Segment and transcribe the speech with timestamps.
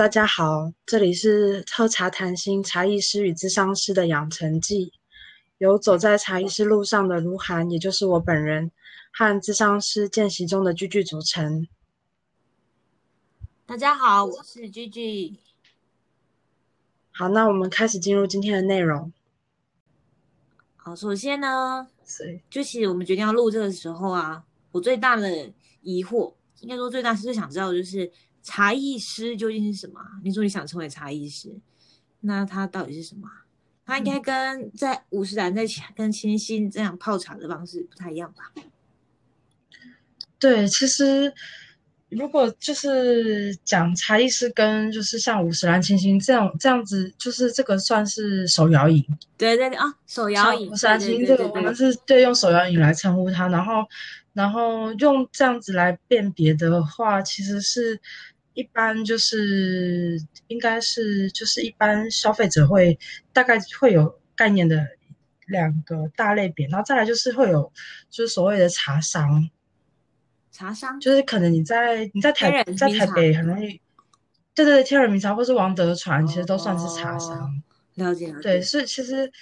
[0.00, 4.94] 大家好，这里是喝茶谈心茶艺师与智商师的养成记，
[5.58, 8.72] 由走在茶艺师路上的卢涵，也就是我本人，
[9.12, 11.68] 和智商师见习中的句句组成。
[13.66, 15.36] 大家好，我是居居。
[17.10, 19.12] 好，那我们开始进入今天的内容。
[20.76, 21.86] 好，首先呢，
[22.48, 24.42] 就其实我们决定要录这个时候啊，
[24.72, 28.10] 我最大的疑惑，应该说最大是最想知道的就是。
[28.42, 30.00] 茶艺师究竟是什么？
[30.24, 31.54] 你说你想成为茶艺师，
[32.20, 33.28] 那他到底是什么？
[33.86, 35.64] 他应该跟在五十岚在
[35.96, 38.52] 跟清新这样泡茶的方式不太一样吧？
[40.38, 41.32] 对，其实
[42.08, 49.04] 如果就是讲茶艺师跟就是像五十岚清新这样这样子，就是这个算是手摇饮。
[49.36, 50.70] 对对对啊，手摇饮。
[50.70, 53.84] 五十岚清新这个我们是对用手摇饮来称呼他，然后
[54.32, 58.00] 然后用这样子来辨别的话，其实是。
[58.54, 62.98] 一般就是应该是就是一般消费者会
[63.32, 64.86] 大概会有概念的
[65.46, 67.72] 两个大类别，然后再来就是会有
[68.10, 69.48] 就是所谓的茶商，
[70.50, 73.80] 茶商就是可能你在你在台在台北很容易，
[74.54, 77.62] 对对对，天人名茶或是王德传其实都算是茶商，
[77.94, 79.32] 了解对，是其实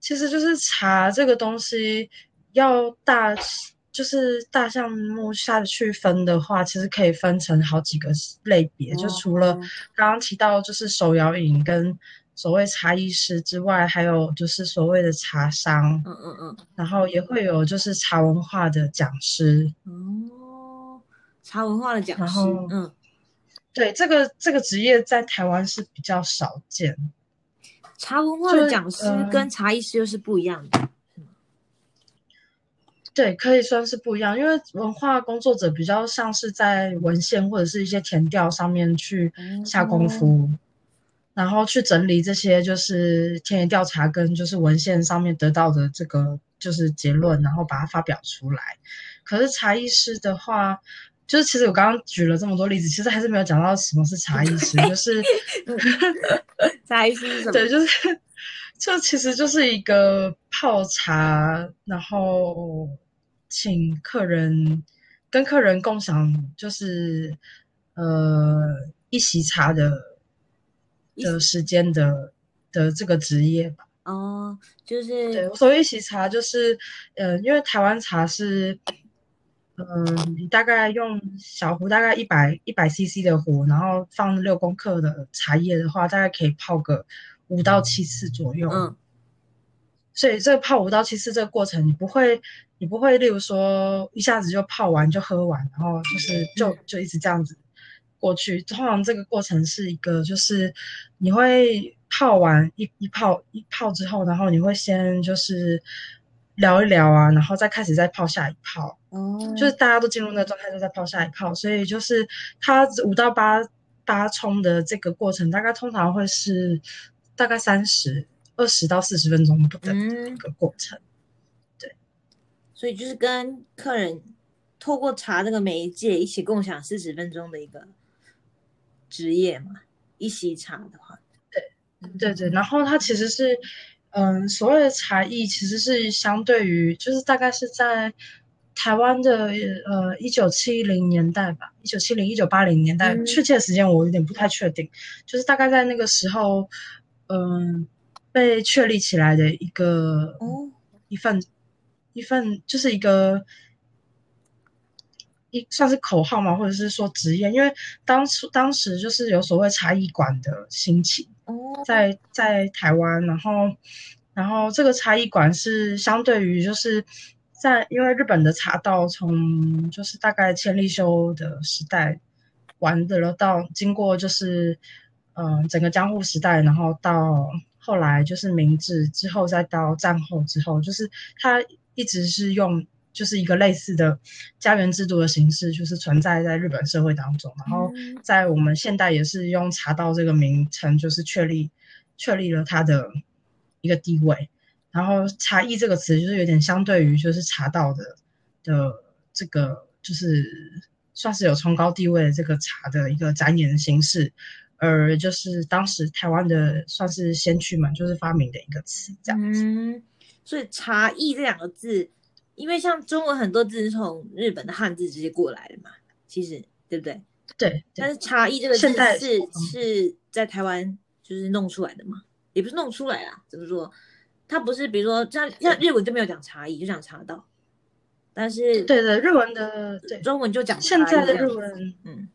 [0.00, 2.10] 其实就是茶这个东西
[2.52, 3.34] 要大。
[3.94, 8.10] 就是大项目下去分的话，其实可以分成好几个
[8.42, 8.92] 类别。
[8.96, 9.54] 就除了
[9.94, 11.96] 刚刚提到就是手摇饮跟
[12.34, 19.72] 所谓茶艺师之外，还有就是所谓的茶商，嗯嗯嗯，然后也会有就是茶文化的讲师。
[19.84, 21.00] 哦，
[21.44, 22.40] 茶文化的讲师，
[22.72, 22.90] 嗯，
[23.72, 26.96] 对，这个这个职业在台湾是比较少见。
[27.96, 30.88] 茶文化的讲师跟茶艺师又是不一样的。
[33.14, 39.32] 对，可以算是不一样，因为文化工作者比较像是在文献或者是一些填调上面去
[39.64, 40.50] 下功夫，
[41.32, 48.60] 然后去整理这些就是田野调查跟就是文献上面得到的这个就是结论，然后把它发表出来。
[49.22, 50.76] 可是茶艺师的话，
[51.28, 55.22] 就是其实我刚刚举了这么多例子，其实还是没有讲到什么是茶艺师，就是
[56.88, 57.52] 茶艺师是什么？
[57.52, 57.86] 对，就是
[58.76, 62.88] 这其实就是一个泡茶，然后。
[63.56, 64.82] 请客人
[65.30, 67.32] 跟客人共享，就是
[67.94, 68.60] 呃
[69.10, 69.92] 一席茶的
[71.14, 72.32] 的时间的
[72.72, 73.86] 的这个职业吧。
[74.02, 76.76] 哦，就是对，所谓一席茶，就是
[77.14, 78.76] 呃，因为台湾茶是，
[79.76, 87.06] 嗯，你大概用小壶大概一百一百 CC 的壶，然后放六公克的茶叶的话，大概可以泡个
[87.46, 88.68] 五到七次左右。
[88.68, 88.96] 嗯。
[90.14, 92.40] 所以这个泡五到七次这个过程，你不会，
[92.78, 97.58] 你不会，例如说一下子就泡完就喝完，然后就是就就一直这样子
[98.20, 98.62] 过去。
[98.62, 100.72] 通常这个过程是一个，就是
[101.18, 105.82] 你会泡完一一泡一泡之后，然后你会先就是
[106.54, 108.96] 聊一聊啊，然后再开始再泡下一泡。
[109.10, 109.52] 哦。
[109.56, 111.52] 就是大家都进入那个状态，就再泡下一泡。
[111.52, 112.24] 所以就是
[112.60, 113.58] 它五到八
[114.04, 116.80] 八冲的这个过程，大概通常会是
[117.34, 118.28] 大概三十。
[118.56, 120.96] 二十到四十分钟不等的一个过程，
[121.76, 121.92] 对，
[122.72, 124.22] 所以就是跟客人
[124.78, 127.88] 透过茶这个媒介一起共享四十分钟的一个
[129.10, 129.80] 职业嘛，
[130.18, 131.18] 一席茶的话，
[131.50, 133.58] 对，对对，然后它其实是，
[134.10, 138.14] 嗯，所谓的茶艺其实是相对于，就是大概是在
[138.76, 144.88] 台湾的呃一九七零年代吧，一九七零一九八零年代，确切的时间我有点不太确定，
[145.26, 146.70] 就是大概在那个时候，
[147.26, 147.88] 嗯。
[148.34, 150.36] 被确立起来的一个
[151.06, 151.40] 一份
[152.14, 153.44] 一份就是一个
[155.50, 157.72] 一算是口号嘛，或者是说职业，因为
[158.04, 161.28] 当初当时就是有所谓茶艺馆的兴起，
[161.86, 163.70] 在在台湾，然后
[164.32, 167.04] 然后这个茶艺馆是相对于就是
[167.52, 172.18] 在因为日本的茶道从就是大概千利休的时代
[172.80, 174.76] 玩的了，到经过就是
[175.34, 177.48] 嗯整个江户时代，然后到。
[177.84, 181.62] 后来就是明治之后，再到战后之后，就是它
[181.94, 184.18] 一直是用就是一个类似的
[184.58, 187.52] 家园制度的形式，就是存在在日本社会当中。
[187.58, 187.92] 然后
[188.22, 191.70] 在我们现代也是用茶道这个名称，就是确立
[192.16, 193.06] 确立了它的
[193.82, 194.48] 一个地位。
[194.90, 198.02] 然后茶艺这个词，就是有点相对于就是茶道的
[198.62, 198.94] 的
[199.34, 200.42] 这个，就是
[201.12, 204.32] 算是有崇高地位的这个茶的一个展演形式。
[204.84, 209.62] 而就是当时台湾的算是先驱们，就是发明的一个词，这样子。
[209.64, 210.02] 嗯，
[210.44, 212.10] 所以“茶艺”这两个字，
[212.54, 215.90] 因为像中文很多字是从日本的汉字直接过来的嘛，
[216.28, 217.22] 其实对不对？
[217.58, 218.88] 对，但是茶艺这个字
[219.18, 219.38] 是
[219.70, 222.22] 是在台湾就是弄出来的嘛？
[222.52, 223.90] 也不是弄出来啦，怎么说？
[224.46, 227.46] 它不是，比如说像像日文就没有讲茶艺，就讲茶道。
[228.32, 232.28] 但是对的，日文的对中文就讲现在的日文，嗯，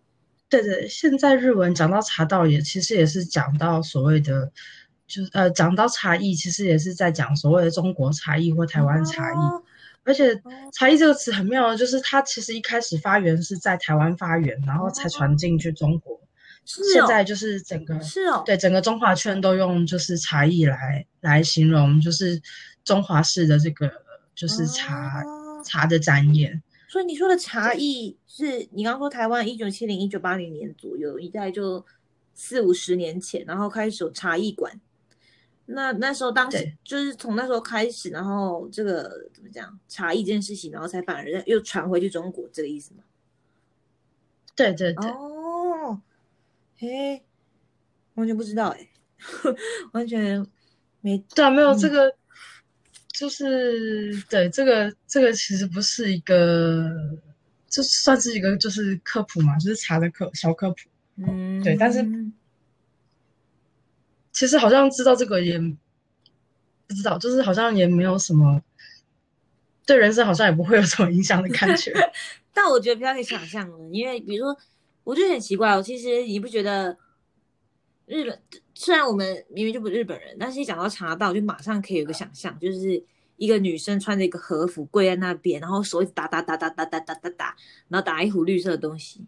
[0.49, 4.51] 对对，现在日文讲到茶道也其实也是讲到所谓的，
[5.07, 9.37] 就是呃讲到茶艺，其实也是在讲所谓的中国茶艺或台湾茶艺。
[10.05, 10.41] 而且
[10.73, 16.19] 茶艺这个词很妙，就是它其实一开始发源是在台湾发源，然后才传进去中国。
[16.65, 22.41] 现在就是整个是哦，对整个中华圈都用就是茶艺来来形容，就是
[22.83, 23.91] 中华式的这个
[24.33, 25.23] 就是茶
[25.63, 26.61] 茶的展演。
[26.89, 31.85] 所以你说的茶艺是你刚刚说台湾一九七零一九八零年左右，一代就
[32.33, 34.81] 四五十年前，然后开始有茶艺馆。
[35.67, 43.03] 那那时候当时就是从那时候开始，然后这个怎么讲茶艺这件事情，然后才反而又传回去中国，这个意思吗？
[44.55, 45.11] 对对对。
[45.11, 46.01] 哦。
[46.79, 47.21] 嘿，
[48.15, 48.89] 完全不知道哎，
[49.93, 50.43] 完全
[51.01, 52.15] 没对啊，没有这个，
[53.19, 56.89] 就是对这个这个其实不是一个，
[57.67, 60.77] 就算是一个就是科普嘛，就是茶的科小科普，
[61.17, 62.01] 嗯，对，但是
[64.31, 68.63] 其实好像知道这个也不知道，就是好像也没有什么
[69.85, 71.91] 对人生好像也不会有什么影响的感觉，
[72.53, 74.57] 但我觉得比较可以想象的，因为比如说。
[75.05, 76.95] 我就很奇怪哦，其实你不觉得
[78.05, 78.39] 日本
[78.79, 83.03] 虽然我们明明就不是日本人，但是一讲到茶道，就马上可以有个想象，就是
[83.35, 87.57] 一个女生穿着一个和服跪在那边，然后手一直打打打打打打打打打，
[87.89, 89.25] 然后打一壶绿色的东西。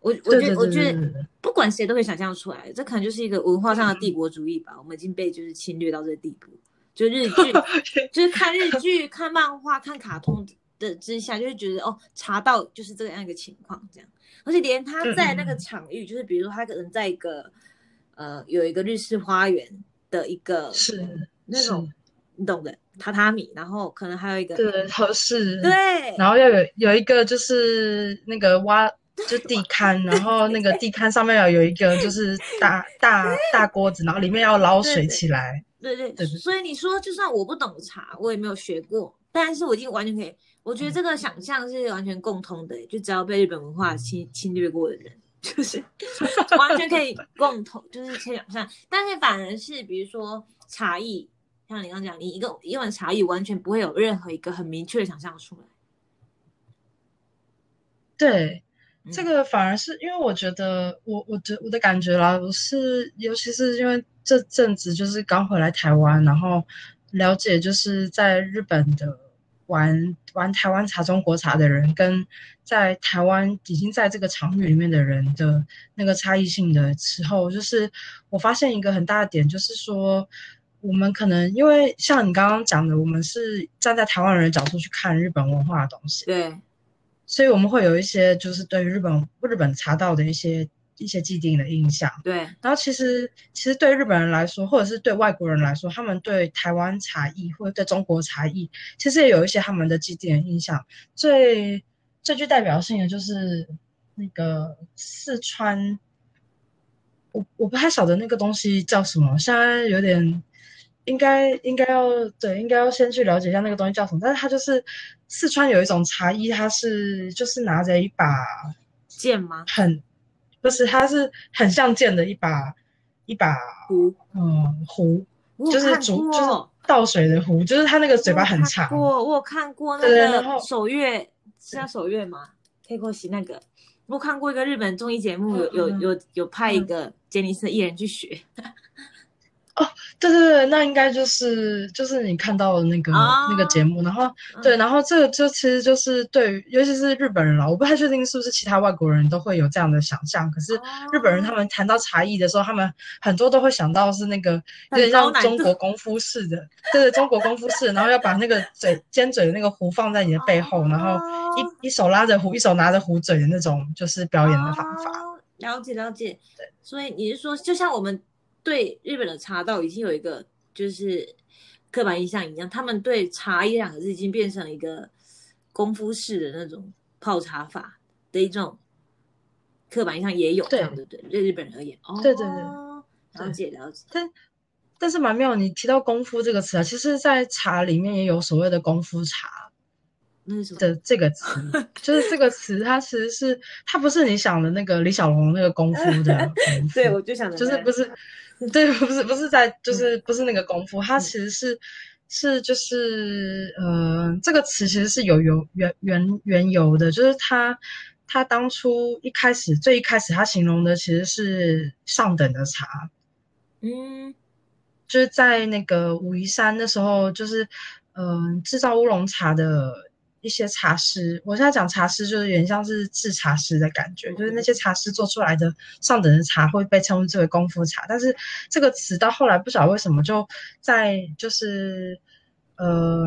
[0.00, 4.74] 我我觉得我觉得不管谁都可以想象出来，这可能就是一个文化上的帝国主义吧。
[4.76, 6.50] 我们已经被就是侵略到这个地步，
[6.92, 7.52] 就日剧，
[8.12, 10.44] 就是看日剧、看漫画、看卡通
[10.80, 14.08] 的之下，就会觉得哦，茶道就是这样一个情况，这样。
[14.42, 17.52] 而且连他在那个场域，就是比如说他可能在一个
[18.16, 19.66] 呃有一个日式花园
[20.10, 21.88] 的一个是那种
[22.34, 25.70] 你懂的榻榻米，然后可能还有一个对合适对，
[26.18, 28.90] 然后要有有一个就是那个挖
[29.28, 35.64] 就地龛，然后那个地龛上面要有一个就是大大大锅子，然后里面要捞水起来。
[35.80, 40.34] 对对对，所以你说就算我不懂茶，我也没有学过，但是我已经完全可以。
[40.62, 45.12] 我觉得这个想象是完全共通的，就只要被日本文化侵侵略过的人，
[45.54, 45.82] 就是
[46.58, 48.68] 完全可以共同，就是可以想象。
[48.88, 51.28] 但是反而是比如说茶艺，
[51.68, 55.62] 像你刚刚讲，你一个一碗茶艺完全不会有任何一个很明确的想象出来。
[58.16, 58.62] 对，
[59.12, 66.64] 这个反而是因为我觉得，我我觉我的感觉啦，我是尤其是因为这阵子就是刚回来台湾，然后
[67.12, 69.20] 了解就是在日本的。
[69.66, 72.26] 玩玩台湾茶、中国茶的人，跟
[72.62, 75.64] 在台湾已经在这个场域里面的人的
[75.94, 77.90] 那个差异性的时候，就是
[78.30, 80.28] 我发现一个很大的点，就是说
[80.80, 86.56] 我们可能因为像你刚刚讲的，我们是站在台湾人的角度去看日本文化的东西，对，
[87.26, 90.68] 所以我们会有一些就是对于日本日本茶道的一些。
[90.98, 92.36] 一些既定的印象，对。
[92.60, 100.84] 然后其实，其实对日本人来说，或者是对外国人来说，他们对台湾茶艺或者对中国茶艺，其实也有一些他们的既定的印象。
[101.14, 101.84] 最
[102.22, 103.68] 最具代表性的就是
[104.14, 105.98] 那个四川，
[107.32, 110.42] 我我不太晓得那个东西叫什么，现在有点
[111.04, 112.08] 应该应该要
[112.40, 114.20] 对，应该要先去了解一下那个东西叫什么。
[114.22, 114.82] 但是它就是
[115.28, 118.24] 四川有一种茶艺，它是就是拿着一把
[119.06, 119.64] 剑吗？
[119.68, 120.02] 很。
[120.66, 122.74] 就是它是很像剑的一把
[123.26, 123.54] 一把
[123.86, 125.24] 壶，嗯，壶
[125.70, 126.50] 就是煮就是
[126.88, 128.90] 倒水的壶，就是它那个嘴巴很长。
[128.98, 131.20] 我我有看过那个手月，
[131.60, 132.48] 是叫手月吗
[132.88, 133.60] ？？K 过西那个，
[134.06, 138.40] 我看过一个日本综艺节目，有有有有派一个杰尼斯艺人去学。
[139.76, 139.86] 哦，
[140.18, 144.26] 对对对，那应该就是就是你看到的那个那个节目，然后
[144.62, 150.50] 对，然后这个就其实就是对于，尤其是日本人了，我不太确定是不是其他外国人都会有这样的想象。
[150.50, 150.74] 可是
[151.12, 152.90] 日本人他们谈到茶艺的时候，他们
[153.20, 154.52] 很多都会想到是那个
[154.92, 156.56] 有点像中国功夫似的，
[156.90, 161.20] 对对，中国功夫似的，然后要把那个嘴尖嘴的那个壶放在你的背后，然后
[161.82, 165.12] 一一手拉着壶，一手拿着壶嘴的那种，就是表演的方法。
[165.58, 168.22] 了解了解，对，所以你是说，就像我们。
[168.66, 170.44] 对日本的茶道已经有一个
[170.74, 171.36] 就是
[171.92, 175.08] 刻板印象一样，他们对茶一两个字已经变成了一个
[175.72, 178.00] 功夫式的那种泡茶法
[178.32, 178.76] 的一种
[179.88, 184.04] 刻板印象也有这样的对对日本人而言，哦对对对，了解了解。
[184.10, 184.28] 但
[184.98, 189.48] 但是蛮妙，你提到功夫这个词啊，其实在茶里面也有所谓的功夫茶，
[190.42, 190.80] 那是什么？
[190.80, 191.60] 的这个词，
[192.02, 196.52] 就是这个词，它其实是它不是你想的那个李小龙那个功夫的。
[196.92, 198.10] 对，我就想就是不是，
[198.72, 201.78] 对，不是不是在，就是不是那个功夫，它其实是
[202.28, 207.78] 是就是呃，这个词其实是有有原原原由的，就是它
[208.26, 213.10] 它当初一开始最一开始它形容的其实是上等的茶，
[213.80, 214.34] 嗯，
[215.06, 217.68] 就是在那个武夷山那时候，就是
[218.14, 220.05] 嗯制造乌龙茶的。
[220.46, 228.06] 一些茶师，我现在讲茶师就是有点像是制茶师的感觉，就是那些茶师做出来的上等的茶会被称之为功夫茶。
[228.08, 228.34] 但是
[228.70, 230.46] 这个词到后来不晓得为什么就
[230.80, 232.16] 在就是
[232.76, 233.24] 呃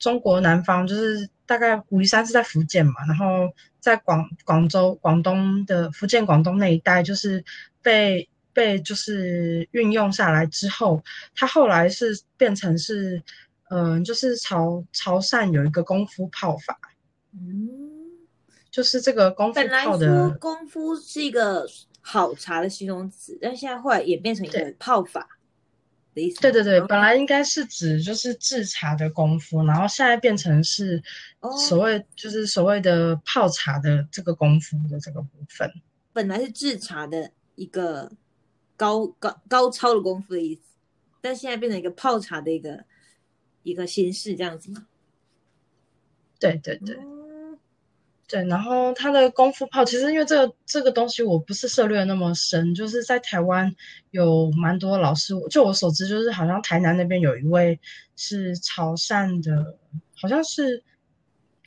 [0.00, 3.48] 中国南方，就是大概武夷山是在福建嘛，然后
[3.78, 7.44] 在广广州、广东的福建、广东那一带，就是
[7.80, 11.00] 被被就是运用下来之后，
[11.36, 13.22] 它后来是变成是。
[13.70, 16.78] 嗯，就是潮潮汕有一个功夫泡法，
[17.32, 17.68] 嗯，
[18.70, 21.66] 就是这个功夫泡的功夫是一个
[22.02, 25.26] 好茶的形容词，但现在后来演变成一个泡法
[26.14, 26.42] 的意思。
[26.42, 31.02] 对对对，本来应该是指就是制茶的功夫，然后现在变成是
[31.66, 35.68] 所谓就是所谓的泡茶的这个功夫的这个部分。
[36.12, 38.12] 本来是制茶的一个
[38.76, 40.60] 高高高超的功夫的意思，
[41.22, 42.84] 但现在变成一个泡茶的一个。
[43.64, 44.86] 一个形式这样子吗？
[46.38, 46.96] 对对对，
[48.28, 48.44] 对。
[48.44, 53.74] 然后他的功夫炮，其实因为这个这个东西我不是涉猎那么深，就是在台湾
[54.10, 57.80] 有蛮多老师，就我所知，就是好像台南那边有一位
[58.14, 59.78] 是潮汕的，
[60.14, 60.84] 好像是，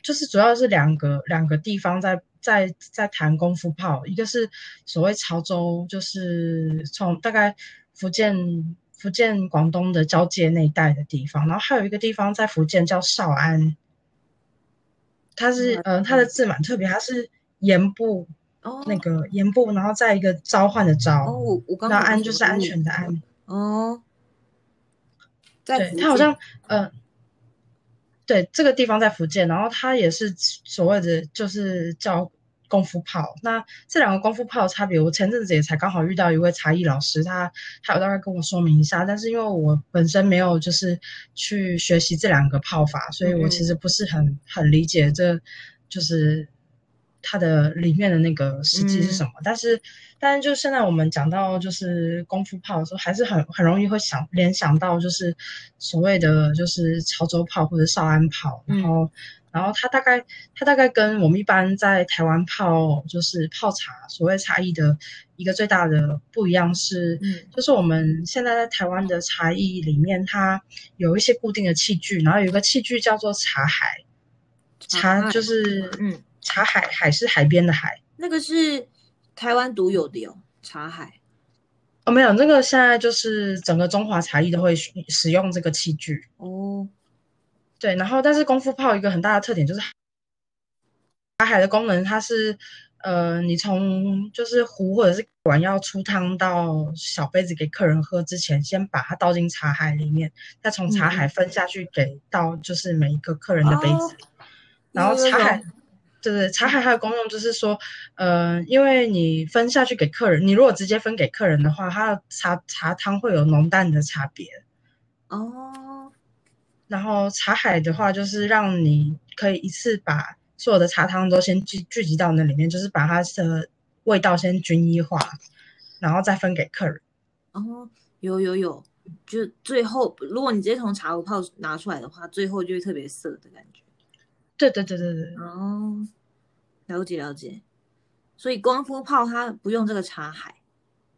[0.00, 4.48] 就是主要是两个两个地方在在在谈功夫炮，一个是
[4.86, 7.56] 所谓潮州，就是从大概
[7.94, 8.76] 福建。
[8.98, 13.76] 福建、广东的交界那一带的地方，然后还有一个地方在福建叫少安，
[15.36, 18.26] 它是呃，它的字蛮特别，它是盐部
[18.62, 21.24] 哦，那个盐部，然后再一个召唤的召。
[21.26, 23.22] 哦，我我刚那安就是安全的安。
[23.46, 24.02] 哦，
[25.64, 26.36] 对，它好像
[26.66, 26.90] 呃，
[28.26, 32.30] 对，这个地方在福建，然后它也是所谓的就是叫。
[32.68, 37.50] 功夫炮，那这两个功夫炮的差别，我前阵子也才刚好遇到一位茶艺老师，他
[37.82, 41.00] 他有大概跟我说明一下，但是因为我本身没有就是
[41.34, 45.40] 去学习这两个炮法，所以我其实不是很很理解这
[45.88, 46.46] 就是
[47.22, 49.30] 它的里面的那个实际是什么。
[49.42, 49.80] 但是
[50.18, 55.34] 但是就现在我们讲到就是功夫炮的时候，还是很很容易会想联想到就是
[55.78, 59.10] 所谓的就是潮州炮或者少安炮，然后。
[59.58, 60.24] 然后它大概，
[60.54, 64.96] 它大概跟我们一般在台湾泡，就是泡茶，所谓茶艺的
[65.34, 70.62] 一个最大的不一样是，嗯，就是我们现在在台湾的茶艺里面，它
[70.96, 74.04] 有一些固定的器具，然后有一个器具叫做茶海，
[74.78, 78.86] 茶就是，嗯，茶海，海是海边的海，那个是
[79.34, 81.14] 台湾独有的哟，茶海，
[82.04, 86.88] 哦，没有，那个现在就是整个中华茶艺都会使用这个器具，哦。
[87.78, 89.80] 对，然后但是功夫泡一个很大的特点就是
[91.38, 92.58] 茶海的功能，它是
[93.04, 104.16] 呃，你从就是壶或者是碗要出汤到小杯子给客人喝之前，先把它倒进茶海里面，再从茶海分下去给到就是每一个客人的杯子。
[104.90, 105.62] 然后茶海，
[106.20, 107.78] 对对，茶海它的功用就是说，
[108.16, 114.46] 呃，因为你分下去给客人，你如果直接分给客人的话，它的茶茶汤会有浓淡的差别。
[115.28, 115.72] 哦。
[116.88, 123.68] 然后茶海的话，就是让你可以一次把所有的茶汤都先聚聚集到那里面，就是把它的
[124.04, 125.20] 味道先均一化，
[126.00, 126.98] 然后再分给客人。
[127.52, 127.88] 哦，
[128.20, 128.82] 有有有，
[129.26, 133.82] 就最后如果你直接从茶壶泡拿出来的话，最后就会特别涩的感觉。
[134.56, 135.34] 对对对对对。
[135.36, 136.08] 哦，
[136.86, 137.60] 了解了解。
[138.36, 140.54] 所以光夫泡它不用这个茶海，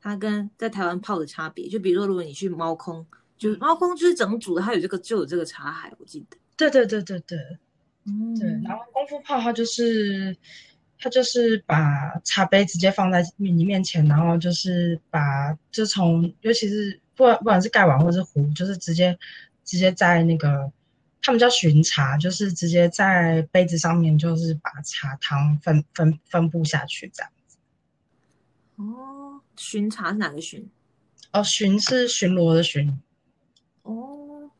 [0.01, 3.07] 它跟在台湾泡的差别，就比如说如果你去猫空。
[3.41, 6.37] 就是猫空就是整组的，它有这个就有这个茶海，我记得。
[6.59, 7.39] 对对对对对，
[8.05, 8.47] 嗯，对。
[8.63, 10.37] 然后功夫泡它就是，
[10.99, 19.19] 它就是把茶杯直接放在你面前，然后就是把就从尤其是不管不管是盖碗或者是壶，就是直接
[19.65, 20.71] 直接在那个
[21.23, 27.57] 他们叫巡茶，就是直接在杯子上面就是把茶汤分分分布下去这样子。
[28.77, 30.69] 哦，巡茶是哪个巡？
[31.33, 33.01] 哦，巡是巡逻的巡。
[33.83, 34.51] 哦，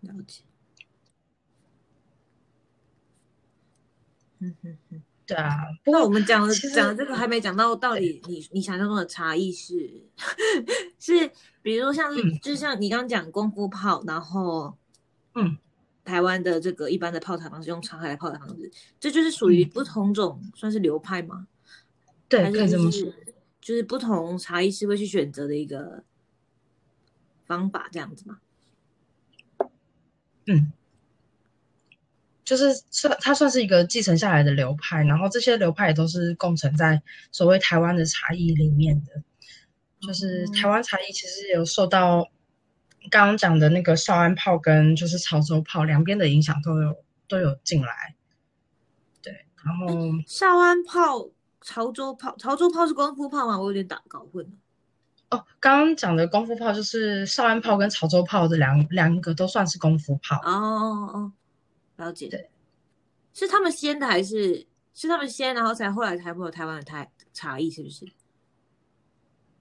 [0.00, 0.42] 了解。
[4.38, 5.50] 嗯哼哼，对啊。
[5.82, 10.02] 不过我们讲讲这个还没讲到，到底你你想象中的茶艺是
[11.00, 11.30] 是，
[11.62, 14.76] 比如说像是，就像你刚刚讲功夫泡，然后
[15.34, 15.56] 嗯，
[16.04, 21.48] 台湾的这个一般的泡茶方式，用茶海来泡茶方式，这就是属于不同种，算是流派吗？
[22.28, 23.10] 对，可以这么说，
[23.60, 26.04] 就是不同茶艺师会去选择的一个
[27.46, 28.38] 方法，这样子吗？
[30.46, 30.72] 嗯，
[32.44, 39.22] 就是算它算是一个继承下来的流派，然后这些流派也都是共存在所谓台湾的茶艺里面的。
[39.98, 42.30] 就是台湾茶艺其实有受到
[43.10, 48.14] 刚刚讲的那个少安炮跟就是潮州炮两边的影响都有都有进来。
[49.22, 49.88] 对，然后
[50.28, 51.28] 少安炮、
[51.62, 53.58] 潮州炮，潮州炮是功夫炮吗？
[53.58, 54.52] 我有点打搞混了。
[55.36, 60.36] 哦，刚刚讲的功夫炮就是少安炮跟潮州炮这两两个都算是功夫炮。
[60.42, 61.32] 哦哦哦，
[61.96, 62.28] 了解。
[62.28, 62.50] 对，
[63.34, 68.06] 是他们先的还是是他们先，然后才后来才会有台湾的台茶艺，是不是？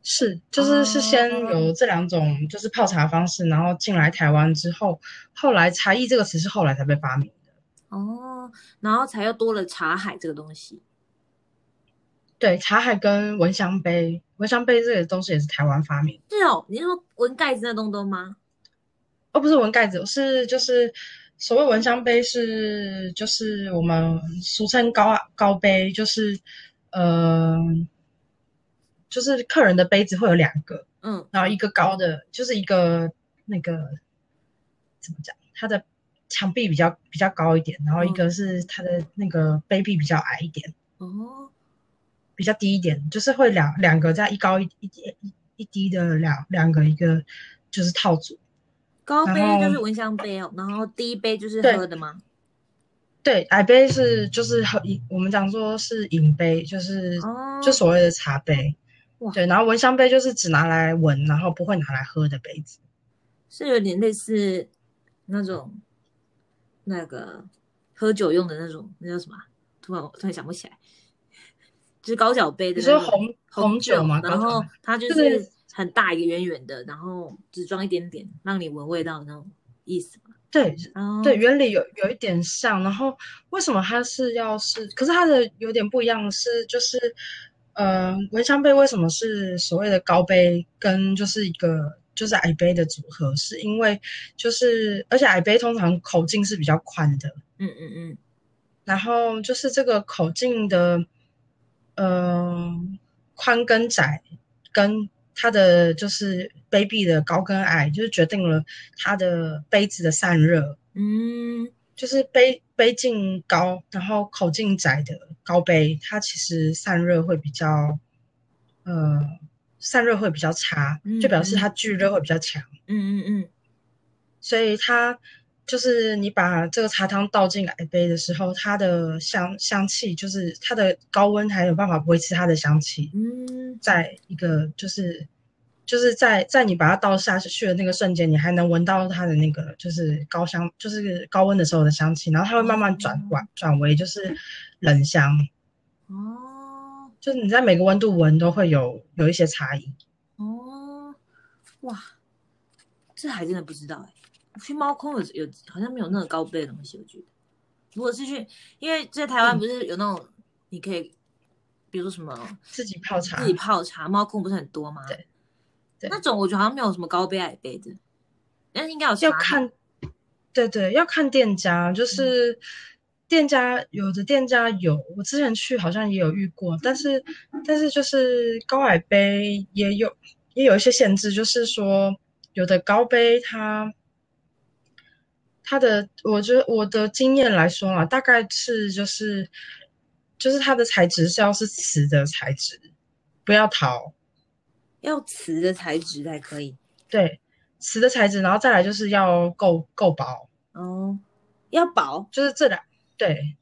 [0.08, 5.01] 是，就是是先有这两种就是泡茶方式，然后进来台湾之后，
[5.34, 7.51] 后来茶艺这个词是后来才被发明的。
[7.89, 8.51] 哦，
[8.82, 10.82] 然后才又多了茶海这个东西。
[12.39, 16.21] 对，茶海跟蚊香杯，蚊香杯这个东西也是台湾发明。
[16.29, 18.35] 是哦，你是说闻盖子那东东吗？
[19.31, 20.93] 哦，不是闻盖子，是就是
[21.37, 26.39] 所谓蚊香杯是就是我们俗称高高杯，就是
[26.91, 27.57] 呃。
[29.07, 33.09] 就是客人的杯子会有两个，嗯，然后一个高的，就是一个
[33.45, 33.71] 那个
[34.99, 35.85] 怎么讲，它的
[36.27, 41.49] 墙壁比较比较高一点，然后一个是它的那个杯壁比较矮一点，哦，
[42.35, 44.87] 比较低一点，就是会两两个在一高一一
[45.21, 47.23] 一一低的两两个一个
[47.71, 48.37] 就是套组，
[49.03, 52.21] 高杯就是蚊香杯哦，然后低杯就是喝的吗？
[53.23, 57.17] 对，矮杯是就是喝饮，我们讲说是饮杯，就是
[57.63, 58.75] 就所谓的茶杯。
[59.33, 62.77] 对，然后蚊香杯就是只拿来闻，然后不会拿来喝的杯子，
[63.49, 64.67] 是有点类似
[65.25, 65.74] 那种
[66.83, 67.43] 那个
[67.95, 69.35] 喝酒用的那种，那叫什么？
[69.81, 70.77] 突然突然想不起来，
[72.05, 72.79] 就是高脚杯的。
[72.79, 74.22] 你说红红酒嘛？
[74.24, 79.46] 然后它就是很大一个圆圆的，然后只装一点点，让你闻味道的那种
[79.83, 80.18] 意思
[80.50, 80.74] 对，
[81.22, 82.81] 对，原理有有一点像。
[82.83, 83.18] 然后
[83.50, 84.87] 为什么它是要是？
[84.96, 86.98] 可是它的有点不一样的是，就是。
[87.77, 93.35] 呃，蚊香杯为什么是所谓的高杯跟就是一个就是矮杯的组合？
[93.35, 94.00] 是因为
[94.37, 97.27] 就是而且矮杯通常口径是比较宽的，
[97.59, 98.18] 嗯嗯嗯，
[98.85, 101.05] 然后就是这个口径的
[101.96, 102.74] 呃
[103.36, 104.22] 宽跟窄
[104.72, 108.64] 跟它的就是杯壁的高跟矮，就是决定了
[108.98, 111.72] 它的杯子的散热，嗯。
[111.96, 117.98] 就是杯杯径高，然后口径窄的高杯，它其实散热会比较，
[118.84, 119.22] 呃，
[119.79, 122.62] 散热会比较差，就表示它聚热会比较强。
[122.88, 123.50] 嗯嗯嗯。
[124.42, 125.18] 所以它
[125.65, 133.11] 就是你把这个茶汤倒进来杯的时候，它的香香气就是它的高温还有办法维持它的香气。
[133.13, 135.27] 嗯，在一个就是。
[135.87, 144.35] 就是在在你把它倒下去的那个瞬间，你还能闻到它的那个就是高香，就是高温的时候的香气，然后它会慢慢转转转为就是
[144.79, 145.47] 冷香。
[146.07, 149.93] 哦，就是你在每个温度闻都会有有一些差异。
[150.37, 151.13] 哦，
[151.81, 152.03] 哇，
[153.15, 154.13] 这还真的不知道哎。
[154.61, 157.24] 去猫空有有好像没有那个高杯的东西，我觉得。
[157.94, 158.46] 如果是去，
[158.79, 160.27] 因为在台湾不是有那种
[160.70, 161.13] 你可以，
[161.89, 165.01] 比如说什么自己泡茶，自己泡茶，猫空不是很多吗？
[165.07, 165.25] 对。
[166.09, 167.89] 那种我觉得好像没有什么高杯矮杯的，
[168.72, 169.18] 但应该有。
[169.22, 169.72] 要看，
[170.53, 172.59] 对对，要看店家，就是
[173.27, 177.24] 店家有的店家有，我之前去好像也有遇过，但是
[177.65, 180.15] 但是就是高矮杯也有
[180.53, 182.13] 也有一些限制，就是说
[182.53, 183.91] 有的高杯它
[185.65, 189.49] 它的，我觉得我的经验来说啊，大概是就是
[190.37, 192.79] 就是它的材质是要是瓷的材质，
[193.43, 194.13] 不要陶。
[195.01, 196.75] 要瓷的材质才可以，
[197.09, 197.39] 对，
[197.77, 201.19] 瓷的材质，然后再来就是要够够薄哦，
[201.69, 202.81] 要薄，就是这两
[203.15, 203.55] 对，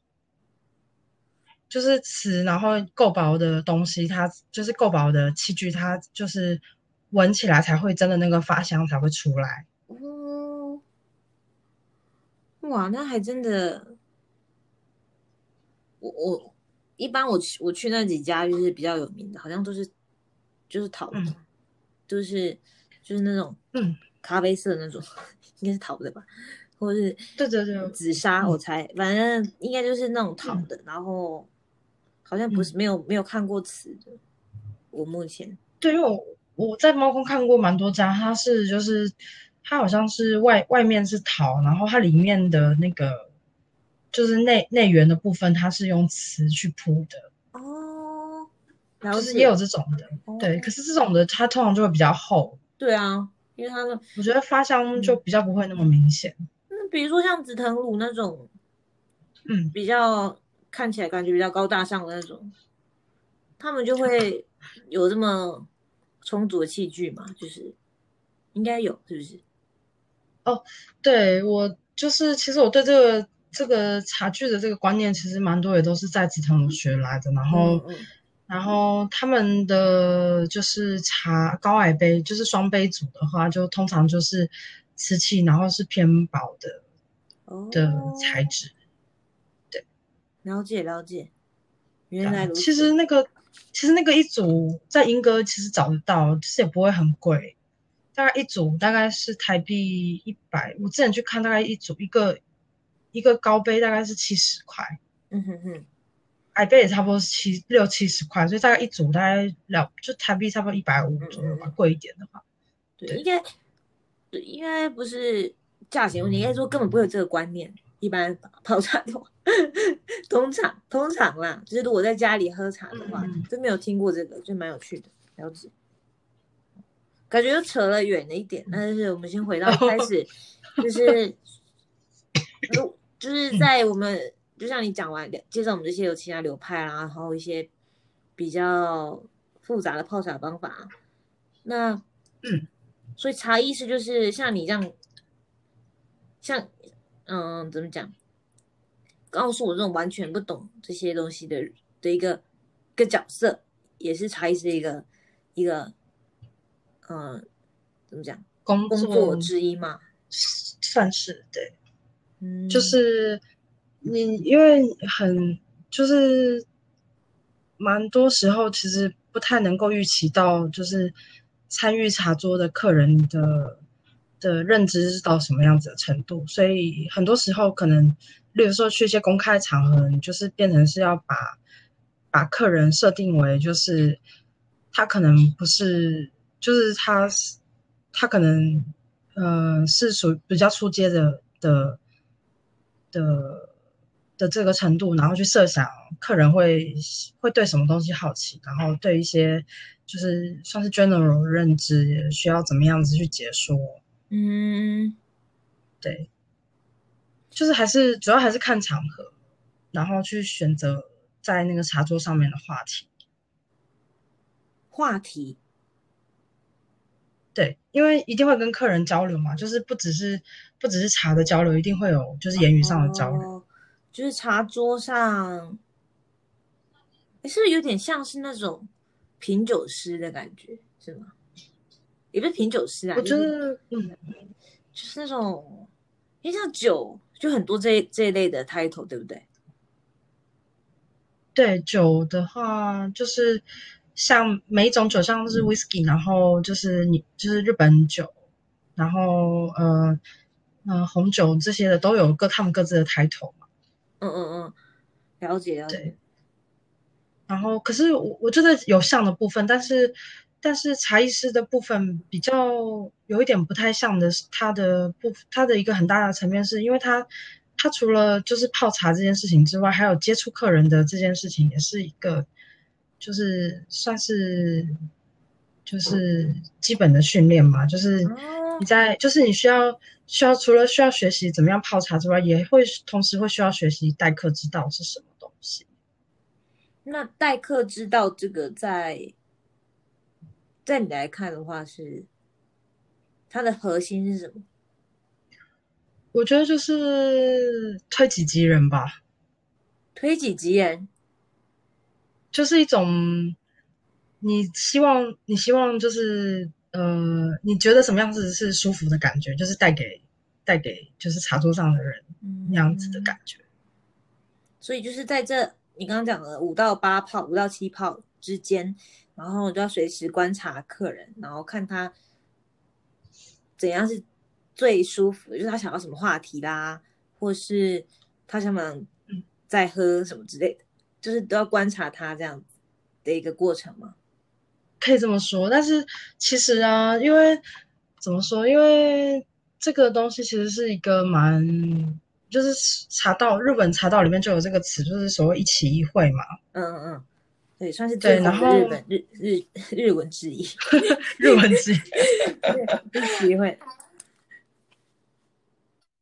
[1.67, 6.61] 就是瓷，然后够薄的东西，它就是够薄的器具，它就是
[7.09, 9.65] 闻起来才会真的那个发香才会出来。
[9.87, 10.79] 哦，
[12.73, 13.95] 哇，那还真的，
[15.99, 16.53] 我我
[16.97, 19.89] 一般我去我去那几家就是比较有名的，好像都是。
[20.69, 21.19] 就是陶的，
[22.07, 22.57] 就是
[23.03, 24.99] 就是那种嗯咖啡色的那种，
[25.61, 26.25] 应该是陶的吧，
[26.79, 30.81] 或者是对对对紫砂，我猜，反正应该就是那种陶的。
[30.83, 31.47] 然后
[32.23, 34.13] 好像不是没有没有看过瓷的，
[34.89, 39.07] 我目前对，因为我我在猫空看过蛮多家，它是就是
[39.63, 43.29] 它好像是外外面是陶，然后它里面的那个
[44.11, 47.59] 就是内内圆的部分，它是用瓷去铺的。
[47.59, 48.47] 哦，
[48.99, 50.59] 就是也有这种的，对。
[50.59, 52.57] 可是这种的它通常就会比较厚。
[52.77, 56.35] 对啊，因为它的我觉得发香就比较不会那么明显。
[56.69, 58.49] 那比如说像紫藤乳那种，
[59.49, 60.37] 嗯，比较
[60.69, 62.51] 看起来感觉比较高大上的那种，
[63.57, 64.45] 他们就会
[64.89, 65.65] 有这么
[66.21, 67.25] 充足的器具嘛？
[67.37, 67.73] 就是
[68.53, 69.39] 应该有，是不是？
[70.45, 70.63] 哦，
[71.01, 77.31] 对我就是，其实我对这个这个茶具的这个观念，其实蛮多也都是在紫藤学来的。
[77.31, 77.81] 然后，
[78.45, 84.49] 然后他们的就是茶高矮杯，就是双杯组的话，就通常就是
[84.95, 86.81] 瓷器，然后是偏薄的
[87.71, 88.71] 的材质。
[89.71, 89.85] 对，
[90.41, 91.31] 了解了解，
[92.09, 92.61] 原来如此。
[92.61, 93.27] 其实那个
[93.71, 97.55] 其实那个一组在英哥其实找得到，其实也不会很贵。
[98.15, 102.37] 大概一组大概是台币一百，我之前去看大概一组一个
[103.11, 104.85] 一个高杯大概是七十块，
[105.29, 105.85] 嗯哼哼，
[106.53, 112.43] 矮杯也差不多是七六七十块，所以大概一组大概两就台币差不多一百五左右吧，贵一点的话，
[112.97, 113.41] 对，应该
[114.29, 115.53] 对应该不是
[115.89, 117.73] 价钱问题，应该说根本不会有这个观念。
[117.99, 119.25] 一般泡茶的话，
[120.27, 125.69] 通常通常啦，就是如果在家里喝茶的话，就没有听过这个，就蛮有趣的，了解。
[127.33, 130.23] 感觉又扯了远了一点，但是我们先回到开始，
[130.77, 131.35] 就是
[132.77, 137.67] 如就是在我们就像你讲完介绍我们这些有其他流派啊，然后一些
[138.35, 139.19] 比较
[139.63, 140.87] 复杂的泡茶方法，
[141.63, 141.99] 那
[143.17, 144.93] 所以茶艺师就是像你这样，
[146.39, 146.67] 像
[147.25, 148.13] 嗯怎么讲，
[149.31, 151.67] 告诉我这种完全不懂这些东西的
[151.99, 152.43] 的一个
[152.93, 153.63] 一个角色，
[153.97, 155.03] 也是茶艺师一个
[155.55, 155.93] 一个。
[157.09, 157.45] 嗯，
[158.07, 158.43] 怎么讲？
[158.63, 161.73] 工作之一嘛，算是对。
[162.39, 163.41] 嗯，就是
[163.99, 166.65] 你，因为很就是
[167.75, 171.13] 蛮多时候，其实不太能够预期到，就是
[171.67, 173.79] 参与茶桌的客人的
[174.39, 178.15] 的认知到什么样子的程度，所以很多时候可能，
[178.53, 181.35] 例如说去一些公开场合，你就是变成是要把
[182.31, 184.17] 把客人设定为，就是
[184.93, 186.31] 他可能不是。
[186.63, 187.27] 就是他，
[188.13, 188.85] 他可能，
[189.35, 191.99] 呃，是属于比较出街的的
[193.11, 193.69] 的
[194.37, 195.85] 的这个程度，然后去设想
[196.21, 196.95] 客人会
[197.41, 199.65] 会对什么东西好奇，然后对一些
[200.05, 203.77] 就是算是 general 认知需要怎么样子去解说。
[204.29, 205.17] 嗯，
[205.99, 206.29] 对，
[207.49, 209.33] 就是还是主要还是看场合，
[209.91, 211.03] 然后去选择
[211.41, 213.05] 在那个茶桌上面的话题，
[214.89, 215.57] 话题。
[217.53, 220.41] 对，因为一定会跟客人交流嘛，就是不只是
[220.79, 223.63] 不只是茶的交流，一定会有就是言语上的交流，
[224.11, 225.77] 就是茶桌上，
[227.43, 228.87] 是不是有点像是那种
[229.37, 231.33] 品酒师的感觉，是吗？
[232.31, 234.17] 也不是品酒师啊，我觉得，嗯，
[234.91, 235.87] 就是那种，
[236.41, 239.45] 因为像酒就很多这这一类的 title，对不对？
[241.53, 243.61] 对，酒的话就是。
[244.15, 248.31] 像每一种酒，像是 whisky，然后就是你就是日本酒，
[248.93, 250.19] 然后呃
[250.85, 253.65] 呃红酒这些的都有各他们各自的抬头嘛。
[254.19, 254.73] 嗯嗯嗯，
[255.49, 256.15] 了解了解。
[257.47, 260.13] 然后可是我我觉得有像的部分，但是
[260.61, 267.25] 但是茶艺师的部分比较有一点不太像的是，它的部它的一个很大的层面是因为它
[267.77, 272.45] 他除了就是泡茶这件事情之外，还有接触客人的这件事情，也是一个。
[273.23, 274.85] 就是算是，
[275.85, 277.85] 就是基本的训练嘛。
[277.85, 278.21] 就是
[278.81, 285.87] 你在，就是你需要需要除了需要学习怎么样泡茶之外，也会同时会需要学习待客之道是什么东西。
[287.05, 289.33] 那待客之道这个，在
[290.83, 292.25] 在你来看的话，是
[293.49, 294.61] 它的核心是什么？
[296.33, 299.23] 我觉得就是推己及人吧。
[300.13, 301.07] 推己及人。
[302.53, 303.53] 就是一种，
[304.39, 309.53] 你希望你希望就是呃，你觉得什么样子是舒服的感觉？
[309.55, 310.21] 就是带给
[310.63, 312.23] 带给就是茶桌上的人
[312.69, 313.57] 那样子的感觉。
[314.79, 318.95] 所以就是在这你刚刚讲的五到八泡、五到七泡之间，
[319.33, 322.13] 然后就要随时观察客人，然后看他
[323.77, 324.21] 怎样是
[324.75, 327.01] 最舒服，就是他想要什么话题啦，
[327.39, 328.05] 或是
[328.45, 329.07] 他想不想
[329.67, 330.83] 再喝什么之类的。
[331.23, 332.65] 就是都要观察他这样子
[333.23, 334.13] 的一个过程吗？
[334.99, 336.05] 可以这么说，但是
[336.37, 337.57] 其实啊，因为
[338.19, 338.67] 怎么说？
[338.67, 339.47] 因为
[339.79, 341.65] 这个东西其实是一个蛮，
[342.49, 342.73] 就是
[343.09, 346.43] 茶道日本茶道里面就有这个词，就是所谓一起一会嘛。
[346.73, 347.23] 嗯嗯嗯，
[347.79, 350.67] 对，算是对，然后日本日日日文之一，
[351.37, 351.97] 日文之一，
[353.17, 353.79] 一起一会。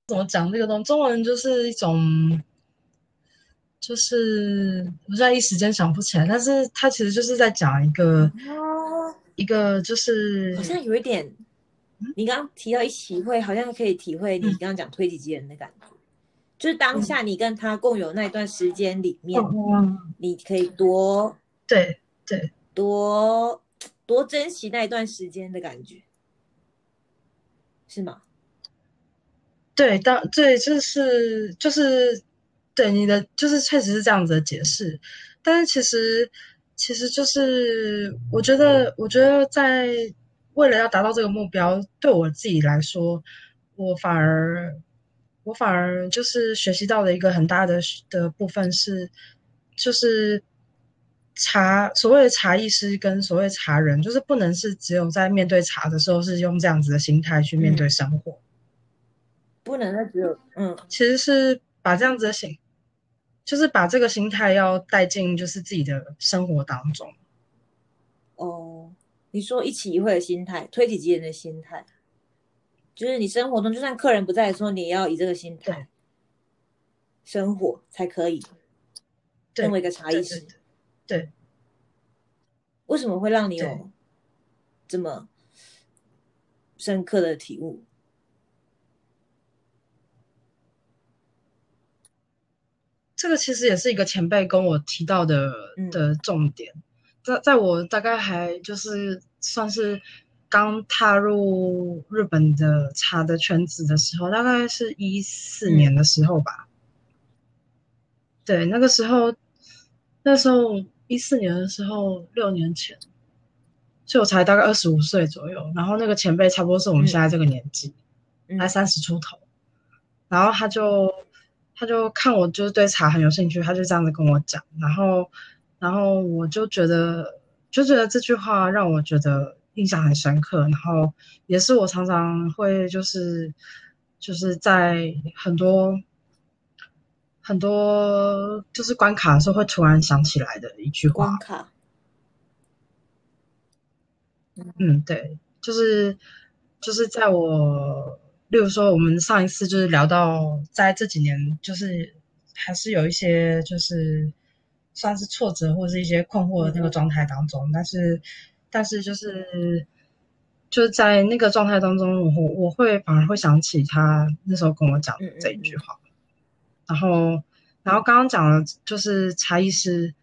[0.07, 0.83] 怎么讲这个东西？
[0.83, 2.41] 中文就是一种，
[3.81, 8.31] 就是我现在一时间想不起来，但是他其实就是在讲一个，
[9.35, 11.29] 一个就是好像有一点，
[12.15, 15.87] 你刚刚提到一起会，好像可以体会你刚刚讲推己及人的感觉，
[16.57, 19.41] 就是当下你跟他共有那一段时间里面，
[20.17, 21.35] 你可以多
[21.67, 22.51] 对对。
[22.73, 23.61] 多
[24.05, 25.97] 多珍惜那一段时间的感觉，
[27.85, 28.21] 是吗？
[29.75, 32.23] 对，当对就是就是
[32.73, 34.99] 对你的就是确实是这样子的解释，
[35.43, 36.31] 但是其实
[36.75, 39.89] 其实就是我觉得我觉得在
[40.53, 43.21] 为了要达到这个目标，对我自己来说，
[43.75, 44.75] 我反而
[45.43, 47.79] 我反而就是学习到的一个很大的
[48.09, 49.09] 的部分是，
[49.75, 50.43] 就是
[51.35, 58.37] 茶所谓的茶艺师跟所谓茶人，就是不能是只有在面对茶的时候是用这样子的心态去面对生活。
[59.63, 62.57] 不能再只有嗯，其实是把这样子的心，
[63.43, 67.13] 就是把这个心态要带进就是自己的生活当中。
[68.35, 68.93] 哦，
[69.31, 71.85] 你说一起一会的心态，推己及人的心态，
[72.93, 75.87] 就是你生活中就算客人不在的时候，你也要以这个心态
[77.23, 78.41] 生活才可以。
[79.53, 80.47] 身为一个茶艺师，
[81.05, 81.29] 对，
[82.85, 83.91] 为什么会让你有
[84.87, 85.27] 这么
[86.77, 87.83] 深刻的体悟？
[93.21, 95.53] 这个其实也是一个前辈跟我提到的
[95.91, 96.73] 的重点，
[97.23, 100.01] 在在我大概还就是算是
[100.49, 106.67] 刚踏入日本的茶的圈子的时候，大概是一四年的时候吧。
[108.43, 109.35] 对，那个时候，
[110.23, 112.97] 那时候一四年的时候，六年前，
[114.07, 115.71] 所以我才大概二十五岁左右。
[115.75, 117.93] 然后那个前辈差不多是我们现在这个年纪，
[118.57, 119.37] 才三十出头，
[120.27, 121.07] 然后他就。
[121.81, 125.27] 他就看我就是对茶很有兴趣，他就这样子跟我讲，然后，
[125.79, 127.39] 然后我就觉得，
[127.71, 131.11] 就觉得这句话让我觉得印象很深刻，然后
[131.47, 133.51] 也是我常常会就是，
[134.19, 135.99] 就是在很多
[137.41, 141.25] 很多就是关卡的时候会突然想起来的一句话。
[141.25, 141.67] 关卡。
[144.77, 146.15] 嗯，对，就是
[146.79, 148.19] 就是在我。
[148.51, 152.13] 例如说，我们上一次就是聊到，在这几年，就是
[152.53, 154.29] 还是有一些就是
[154.93, 158.21] 算是挫折或者是一些困惑的那个状态当中，但是，
[158.69, 159.87] 但是就是
[160.69, 165.97] 就是在那个状态当中，我我会反而会想起他那时候跟我讲的这一句话，
[166.89, 167.41] 然后，
[167.83, 170.13] 然后刚刚讲了就是茶艺师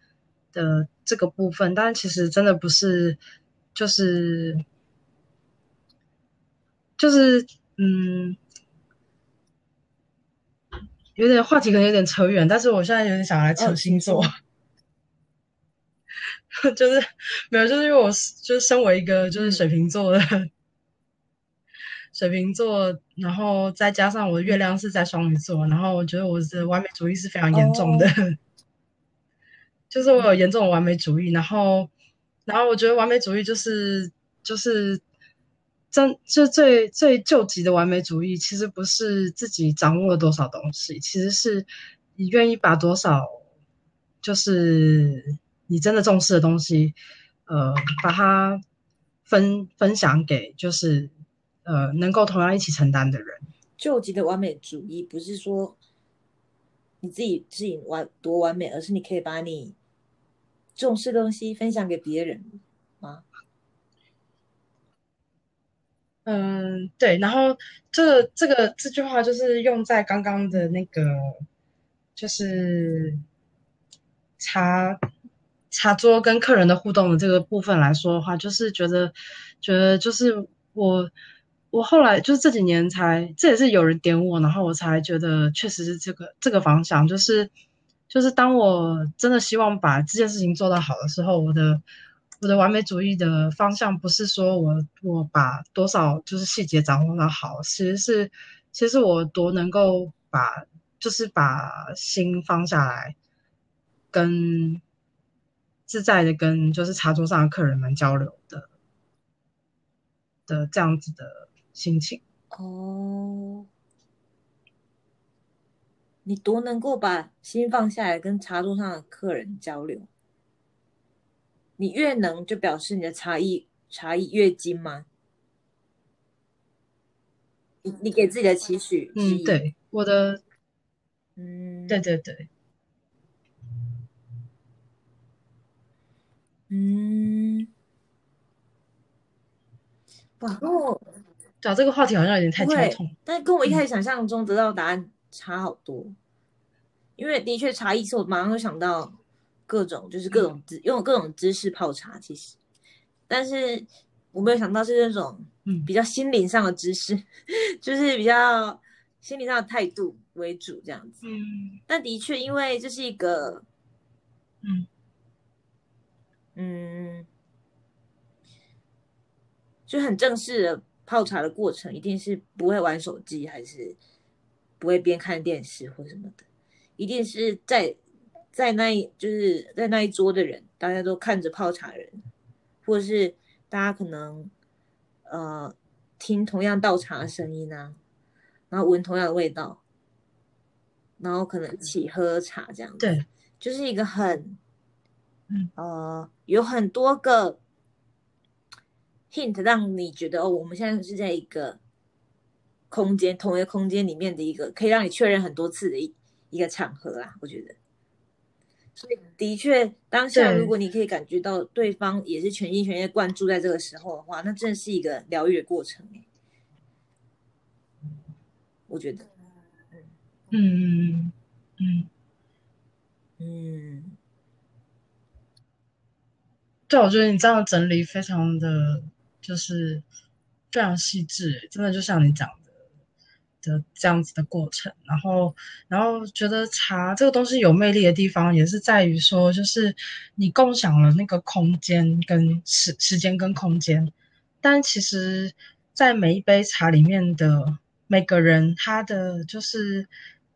[0.53, 3.17] 的这个部分，但其实真的不是，
[3.73, 4.63] 就是
[6.95, 7.43] 就是。
[7.81, 8.35] 嗯，
[11.15, 14.21] 有点话题可能有点扯远，但是我现在有点想来扯星座，
[16.75, 17.01] 就是
[17.49, 18.11] 没有，就是因为我
[18.43, 20.19] 就是身为一个就是水瓶座的
[22.11, 28.05] 水瓶座，然后再加上我的月亮是在双鱼座，然后我觉得我的完美主义是非常严重的，
[29.87, 31.89] 就是我有严重的完美主义，然后
[32.43, 34.11] 然后我觉得完美主义就是
[34.43, 34.99] 就是。
[35.91, 41.65] 真就最最救急的完美主义，其实不是自己掌握了多少东西，其实是
[42.15, 43.25] 你愿意把多少，
[44.21, 46.93] 就是你真的重视的东西，
[47.45, 47.73] 呃，
[48.03, 48.61] 把它
[49.23, 51.09] 分分享给，就是
[51.63, 53.27] 呃，能够同样一起承担的人。
[53.75, 55.75] 救急的完美主义，不是说
[56.99, 59.73] 你自己自己完多完美，而是你可以把你
[60.75, 62.43] 重视的东西分享给别人
[62.99, 63.23] 吗？
[66.25, 67.57] 嗯，对，然后
[67.91, 71.01] 这个这个这句话就是用在刚刚的那个，
[72.13, 73.17] 就是
[74.37, 74.99] 茶
[75.71, 79.11] 茶桌跟客人的互动的这个部分来说的话，就是觉得
[79.59, 81.09] 觉得就是我
[81.71, 87.49] 我后来就是这几年才，这也是有人点我，然后我才觉得确实是这个这个方向，就是
[88.07, 91.81] 就是当我真的希望把这件事情做到好的时候，我的。
[92.41, 94.73] 我的完美主义的方向不是说我
[95.03, 98.31] 我把多少就是细节掌握的好，其实是
[98.71, 100.65] 其实我多能够把
[100.99, 103.15] 就是把心放下来，
[104.09, 104.81] 跟
[105.85, 108.69] 自在的跟就是茶桌上的客人们交流的
[110.45, 112.21] 的这样子的心情。
[112.49, 113.65] 哦，
[116.23, 120.07] 你多能够把心放下来，跟茶桌上的客人交流。
[121.81, 125.05] 你越能，就表示你的茶艺茶艺越精吗？
[127.83, 129.09] 你你给自己的期许？
[129.15, 130.41] 嗯，对，我的，
[131.35, 132.49] 嗯，对对对，
[136.67, 137.65] 嗯，
[140.39, 141.01] 哇，跟我
[141.61, 146.05] 找这个话题好像有点太跳痛，但跟我一开始想象中得到答案差好多，
[147.15, 149.13] 因为的确茶艺是我马上就想到
[149.69, 152.55] 各种就是各种知用各种知识泡茶，其实，
[153.27, 153.85] 但是
[154.31, 155.45] 我没有想到是那种。
[155.85, 157.15] 比较心灵上的知识，
[157.79, 158.81] 就是比较
[159.21, 161.27] 心灵上的态度为主这样子。
[161.27, 163.63] 嗯，但的确，因为这是一个，
[164.61, 164.87] 嗯。
[166.55, 167.27] 嗯，
[169.85, 173.95] 就很正式的泡茶的过程，一定是不会玩手机，还是
[174.79, 176.43] 不会边看电视或什么的，
[176.95, 177.95] 一定是在
[178.51, 182.09] 在那一就是在那一桌的人，大家都看着泡茶人，
[182.85, 183.35] 或者是
[183.67, 184.49] 大家可能。
[185.31, 185.71] 呃，
[186.17, 187.93] 听同样倒茶的声音啊，
[188.67, 189.83] 然后闻同样的味道，
[191.19, 193.25] 然后可能一起喝茶这样子，对，
[193.59, 194.57] 就是一个很，
[195.49, 197.59] 嗯，呃，有很多个
[199.31, 201.79] hint 让你觉得哦，我们现在是在一个
[202.89, 206.15] 空间，同一个空间里面的一个可以让你确认很多次的一
[206.49, 207.75] 一个场合啦，我觉得。
[208.99, 216.05] 所以的确，当下如果你可以感觉到对方也是全心全意灌注在这个时候的话，那真的是一个疗愈的过程
[218.87, 219.23] 我觉得，
[220.49, 220.51] 嗯
[221.15, 221.31] 嗯
[221.77, 222.09] 嗯
[223.37, 224.17] 嗯，
[226.89, 229.01] 对，我觉得你这样整理非常的
[229.39, 230.03] 就是
[230.73, 232.49] 非常细致，真的就像你讲。
[233.61, 235.55] 的这样子的过程，然后，
[235.87, 239.95] 然后觉得茶这个东西有魅力的地方，也是在于说，就是
[240.35, 244.11] 你共享了那个空间跟时时间跟空间，
[244.61, 245.51] 但其实，
[245.93, 250.07] 在每一杯茶里面的每个人，他的就是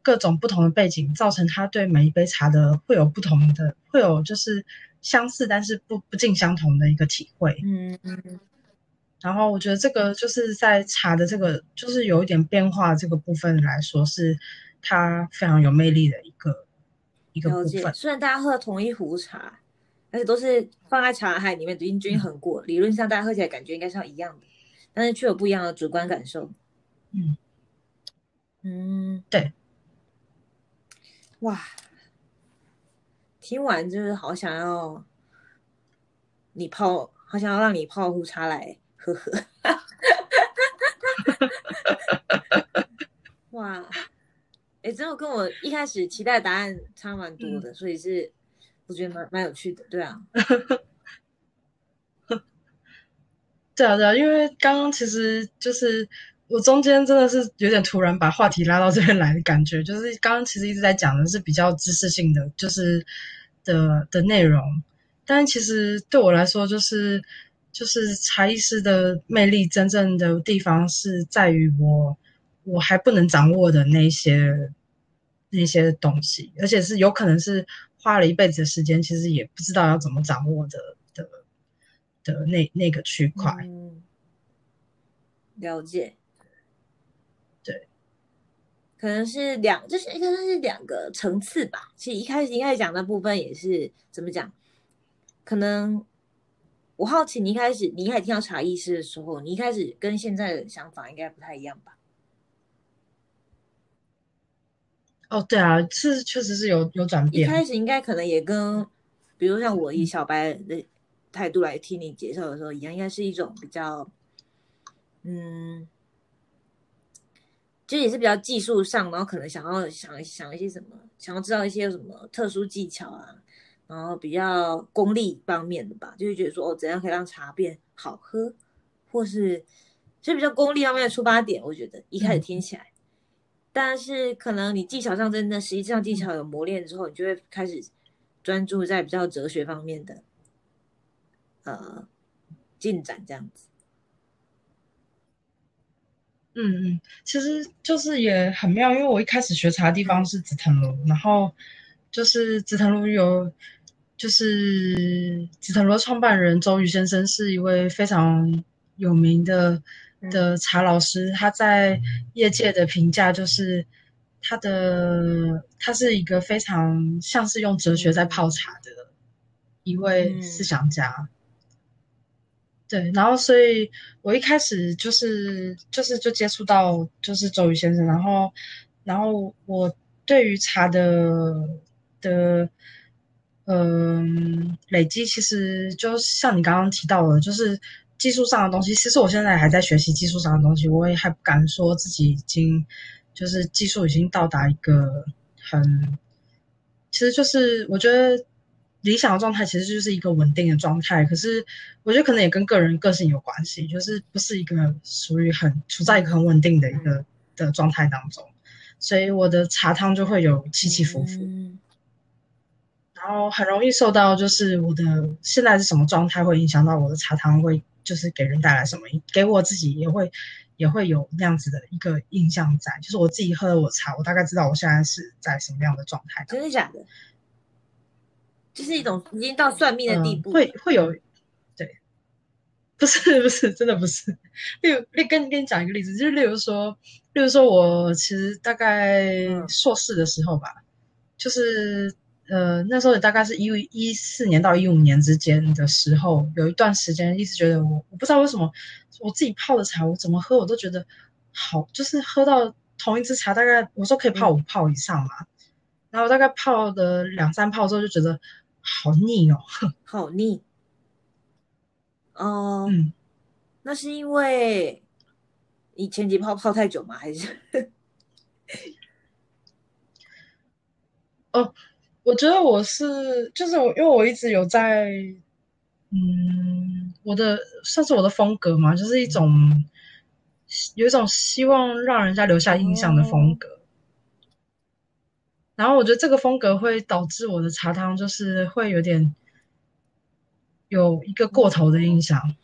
[0.02, 4.66] 各种不同的背景，造成他对每一杯茶的会有不同的，会有就是
[5.02, 7.60] 相似但是不不尽相同的一个体会。
[7.64, 8.40] 嗯嗯。
[9.24, 14.38] 然后我觉得这个就是在茶的这个，就是有一点变化这个部分来说，是
[14.82, 16.68] 它非常有魅力的一个
[17.32, 17.94] 一个部分。
[17.94, 19.60] 虽然大家喝同一壶茶，
[20.12, 24.46] 而且都是放在茶海里面已经均衡过，理论上大家喝起来感觉应该是要一样的，
[24.94, 26.52] 但是却有不一样的主观感受。
[27.12, 27.38] 嗯
[28.64, 29.54] 嗯，对。
[31.40, 31.62] 哇，
[33.40, 35.06] 听完就是好想要
[36.52, 38.78] 你泡，好想要让你泡壶茶来。
[39.04, 39.46] 呵呵，
[43.52, 43.84] 哇，
[44.82, 48.32] 哎，真的跟我一开始期待答案差蛮多的，所以是
[48.88, 50.22] 我觉得蛮蛮有趣的，对啊，
[53.76, 56.08] 对啊对啊，因为刚刚其实就是
[56.48, 63.06] 我中间真的是有点突然把话题拉到这边来的感觉，就是刚刚其实一直在讲的是比较知识性的，就是
[63.66, 64.82] 的的内容，
[65.26, 67.22] 但其实对我来说就是。
[67.74, 72.16] 就是才艺师的魅力，真正的地方是在于我，
[72.64, 74.72] 我还不能掌握的那些
[75.50, 77.66] 那些东西，而且是有可能是
[77.98, 80.78] 花了一辈子的时间，其实也不知道要怎么掌握的
[81.16, 81.28] 的
[82.24, 83.52] 的那那个区块。
[85.56, 86.16] 了解，
[87.64, 87.88] 对，
[89.00, 91.92] 可能是两，就是可能是两个层次吧。
[91.96, 94.54] 其实一开始一开始讲的部分也是怎么讲，
[95.44, 96.06] 可能。
[97.04, 101.98] 我好奇，你一开始你一开始听到茶艺师的时候，你一开始跟现在的想法应该不太一样吧？
[105.30, 107.46] 哦，对啊，是确实是有有转变。
[107.46, 108.88] 一开始应该可能也跟，
[109.38, 110.86] 比如像我以小白的
[111.34, 114.10] 态度来听你介绍的时候一样，应该是一种比较，
[115.24, 115.86] 嗯，
[117.86, 123.43] 就也是比较技术上，然后可能想要想想一些什么，想要知道一些什么特殊技巧啊。
[123.88, 128.54] 然后比较功利方面的吧，就是觉得说哦，怎样可以让茶变好喝，
[129.12, 129.64] 或是
[130.22, 131.62] 就比较功利方面的出发点。
[131.64, 132.92] 我觉得一开始听起来，
[133.72, 137.84] 但是可能你技巧上真的实际上技巧有磨练之后，你就会开始
[138.42, 140.24] 专注在比较哲学方面的
[141.64, 142.08] 呃
[142.80, 143.68] 进展这样子。
[146.56, 151.52] 嗯嗯，其实就是也很妙，因为我一开始学茶的地方是紫藤庐，然后
[152.14, 153.52] 就是紫藤庐有。
[154.16, 158.64] 就是紫藤庐创办人周瑜先生是一位非常
[158.96, 159.82] 有名的
[160.32, 162.00] 的茶老师，他在
[162.34, 163.86] 业界的评价就是
[164.40, 169.12] 他的他是一个非常像是用哲学在泡茶的
[169.82, 171.28] 一位思想家。
[172.88, 173.92] 对，然后所以
[174.22, 178.54] 我一开始就是就是就接触到就是周瑜先生，然后
[179.04, 179.94] 然后我
[180.26, 181.54] 对于茶的
[182.24, 182.68] 的
[183.66, 187.80] 嗯累积，其实就像你刚刚提到的，就是
[188.18, 188.96] 技术上的东西。
[188.96, 192.84] 其实我现在还在学习技术上的东西，我也还不敢说自己已经
[193.36, 195.24] 就是技术已经到达一个
[195.62, 196.18] 很，
[197.12, 198.44] 其实就是我觉得。
[199.04, 201.66] 理想的状态其实就是一个稳定的状态，可是
[202.04, 207.26] 我觉得可能也跟个人个性有关系，就是不是一个属于很处在一个很稳定的一个
[207.58, 208.42] 的状态当中，
[209.00, 211.42] 所以我的茶汤就会有起起伏伏，
[213.24, 215.04] 然后很容易受到就是我的
[215.42, 220.30] 现在是什么状态会影响到我的茶汤会就是给人带来什么，给我自己也会
[220.76, 226.44] 也会有那样子的一个印象在，就是我自己喝了我茶，我大概知道我现在是在什么样的状态。
[226.50, 227.06] 真的假的？
[228.74, 231.14] 就是一种已经到算命的地步，会会有，
[231.78, 231.98] 对，
[232.98, 234.38] 不是不是真的不是。
[234.82, 236.98] 例如，例跟跟你讲一个例子，就是例如说，
[237.32, 240.84] 例如说我其实大概硕士的时候吧，
[241.38, 242.14] 就是
[242.50, 248.72] 呃那时候也大概是一一四年到一五年之间的时候，有一段时间一直觉得我我不知道为什么
[249.20, 251.06] 我自己泡的茶，我怎么喝我都觉得
[251.54, 255.30] 好，就是喝到同一支茶大概我说可以泡五泡以上嘛，
[256.10, 258.40] 然后大概泡的两三泡之后就觉得。
[258.86, 259.64] 好腻哦，
[260.04, 260.62] 好腻。
[262.34, 262.90] 哦，
[263.84, 265.02] 那是因为
[265.96, 267.16] 你前几泡泡太久吗？
[267.16, 267.48] 还是？
[271.54, 271.74] 哦，
[272.24, 275.12] 我觉得我是，就是我，因为我一直有在，
[276.10, 279.84] 嗯，我的算是我的风格嘛，就是一种
[280.96, 283.68] 有一种希望让人家留下印象的风格。
[285.76, 289.36] 然后我觉得这个风格会导致我的茶汤就是会有点
[290.88, 292.56] 有一个过头的印象，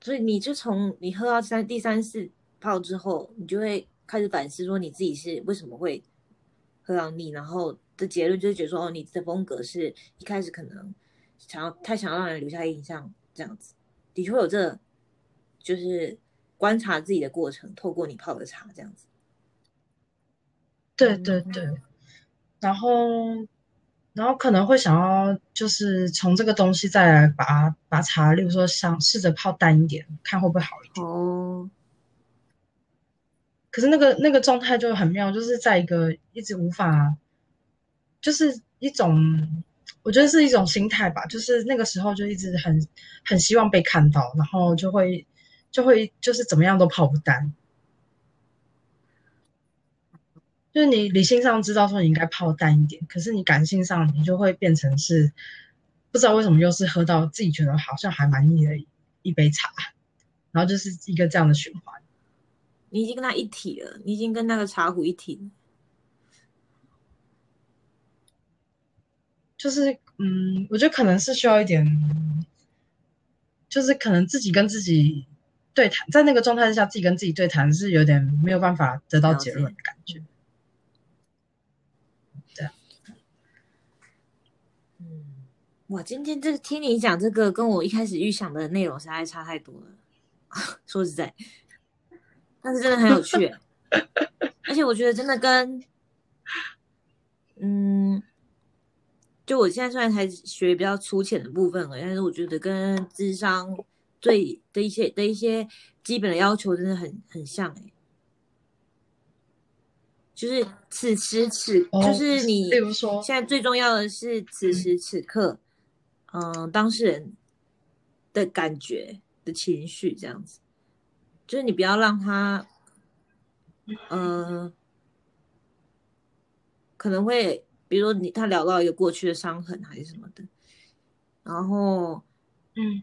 [0.00, 6.02] 所以你就从你喝到三第三四泡之后，你就会开始反思说你自己是为什么会
[6.84, 10.94] 喝到你，然后的结论就是觉得说哦，你的风格是一开始可能
[11.38, 13.74] 想要太想要让人留下印象这样子，
[14.12, 14.78] 的确有这
[15.58, 16.18] 就是
[16.58, 19.06] 观察自己的过程，透过你泡的茶这样子。
[20.96, 21.68] 对对对，
[22.60, 23.34] 然后，
[24.12, 31.04] 然后可能会想要就是从这个东西再来把把茶，例如说想试着泡淡一点，看会不会好一点。
[31.04, 31.68] 哦。
[33.74, 37.16] 可是那个那个状态就很妙，就是在一个一直无法，
[38.20, 39.64] 就是一种，
[40.04, 42.86] 我觉得是一种心态吧，就是那个时候就一直很
[43.24, 45.26] 很希望被看到，然后就会
[45.72, 47.52] 就会就是怎么样都泡不淡。
[50.72, 55.32] 就是你理性上知道说你应该泡淡一点，可是你感性上你就会变成是
[56.12, 58.70] 不知道为什么又是喝到自己觉得好像还蛮腻的
[59.22, 59.68] 一杯茶，
[60.52, 62.03] 然后就是一个这样的循环。
[62.94, 65.50] 你已经跟他一体了，你已经跟那个茶壶一体了。
[69.56, 71.84] 就是嗯，我觉得可能是需要一点，
[73.68, 75.26] 就是可能自己跟自己
[75.74, 80.22] 对谈，在那个状态之下，自己跟自己对谈是有点没有办法得到结论的感觉。
[85.88, 89.86] 哇，今天这听你讲这个，跟我一开始预想的内容实在差太多了。
[90.86, 91.34] 说实在，
[92.64, 93.54] 但是真的很有趣，
[94.66, 95.84] 而且我觉得真的跟，
[97.60, 98.22] 嗯，
[99.44, 103.76] 就我现在虽然才学比较粗浅的部分而已，但是我觉得跟智商
[104.18, 105.68] 最的一些的一些
[106.02, 107.92] 基本的要求真的很很像哎。
[110.34, 115.60] 就是此时此，就是你，比如说，现在最重要的是此时此刻。
[116.32, 117.34] 嗯，当事人
[118.32, 120.58] 的感觉的情绪这样子，
[121.46, 122.66] 就是你不要让他，
[124.10, 124.72] 嗯，
[126.96, 130.42] 可能会，比如说你他聊到一个过去的伤痕还是什么的，
[131.42, 132.22] 然后，
[132.76, 133.02] 嗯，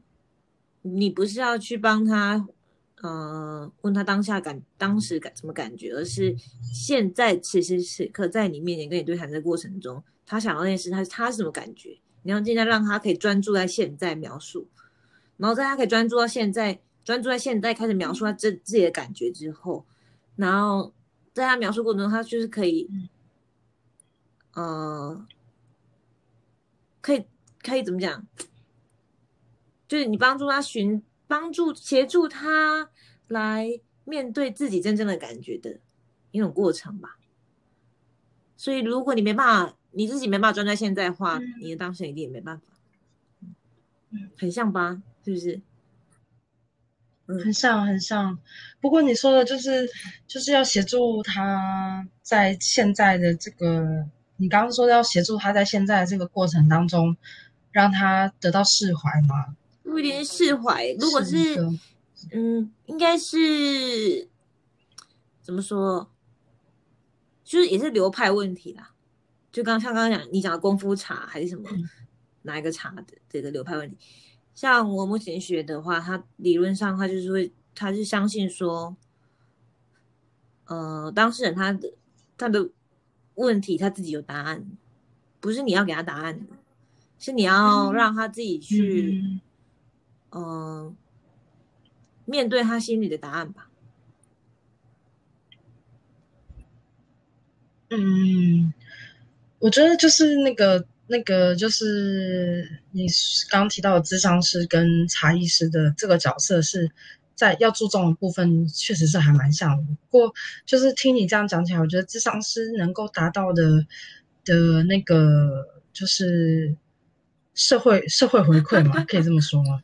[0.82, 2.48] 你不是要去帮他，
[3.02, 6.36] 呃，问他当下感当时感什么感觉，而是
[6.74, 12.00] 现在此时此刻在你面前跟你对谈的过程中，他想到那件事，他他是什么感觉？
[12.24, 14.68] 你要尽量让他可以专注在现在描述，
[15.38, 19.86] 然后在他可以专注到现在，专注在现在开始描述他自自己的感觉之后，
[20.36, 20.94] 然后
[21.34, 22.90] 在他描述过程中，他就是可以，
[24.54, 25.26] 呃，
[27.02, 27.26] 可以
[27.62, 28.28] 可以怎么讲？
[29.88, 32.90] 就是你帮助他寻帮助协助他
[33.28, 35.80] 来面对自己真正的感觉的
[36.32, 37.18] 一种过程吧。
[38.56, 42.64] 所以，如果你没办法，你自己没办法专在现在的话，你的当事人一定也没办法。
[44.12, 45.02] 嗯，很像吧？
[45.26, 45.62] 是不是？
[47.40, 48.38] 很像，很像。
[48.80, 49.88] 不过你说的就是，
[50.28, 54.06] 就是要协助他在现在的这个，
[54.38, 57.16] 你刚刚说要协助他在现在的这个过程当中，
[57.72, 59.56] 让他得到释怀吗？
[59.84, 60.88] 不一定释怀。
[61.00, 61.38] 如果是，
[62.32, 64.30] 嗯，应该是
[65.42, 66.10] 怎么说？
[67.44, 68.92] 就是也是流派问题啦。
[69.52, 71.70] 就刚像刚刚讲，你讲的功夫茶还是什么，
[72.44, 73.98] 哪一个茶的这个流派问题？
[74.54, 78.96] 像我目前学的话，他理论上他就是会，他是相信说，
[80.66, 81.94] 呃，当事人他的
[82.38, 82.70] 他的
[83.36, 84.78] 问题他自己有答案，
[85.40, 86.46] 不是你要给他答案，
[87.18, 89.40] 是你要让他自己去，
[90.32, 90.96] 嗯，
[92.26, 93.70] 面对他心里的答案吧。
[97.90, 98.72] 嗯，
[99.60, 100.86] 我觉得就是那个。
[101.12, 103.06] 那个就是你
[103.50, 106.90] 刚刚提到的智商师跟茶艺师的这个角色，是
[107.36, 109.84] 在要注重的部分，确实是还蛮像的。
[109.84, 110.34] 不过，
[110.66, 113.86] 就是听你这样讲起来，我觉得智商师能够达到的
[114.46, 116.76] 的那个，就是
[117.54, 119.84] 社会社会回馈嘛，可以这么说吗？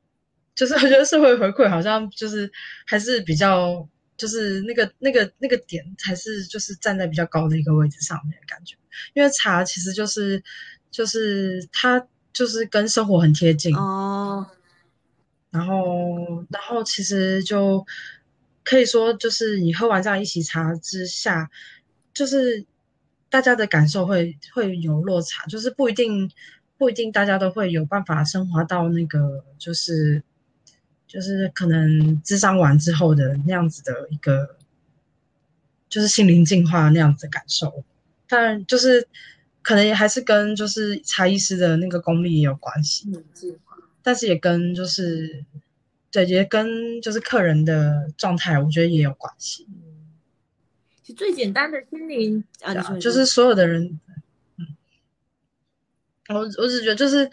[0.56, 2.50] 就是我觉得社会回馈好像就是
[2.86, 8.76] 还是比较，就是那个那个那个点，才是就是站在比较高的一个位置上面的感觉。
[9.14, 10.42] 因为茶其实就是，
[10.90, 14.46] 就是它就是跟生活很贴近哦，
[15.50, 17.84] 然后然后其实就
[18.62, 21.50] 可以说，就是你喝完这样一席茶之下，
[22.14, 22.64] 就是
[23.28, 26.30] 大家的感受会会有落差，就是不一定
[26.76, 30.22] 不一定大家都会有办法升华到那个，就是
[31.12, 34.56] 就是可能智商完之后的那样子的一个，
[35.90, 37.84] 就是心灵净化那样子的感受。
[38.26, 39.06] 当然，就是
[39.60, 43.06] 可能也还是跟就是茶艺师的那个功力也有关系，
[44.02, 45.44] 但是也跟就是
[46.10, 49.66] 对，也跟就是客人的状态，我觉得也有关系。
[51.02, 54.00] 其实最简单的心灵啊，就是所有的人，
[54.56, 54.66] 嗯，
[56.28, 57.30] 我我只觉得就是，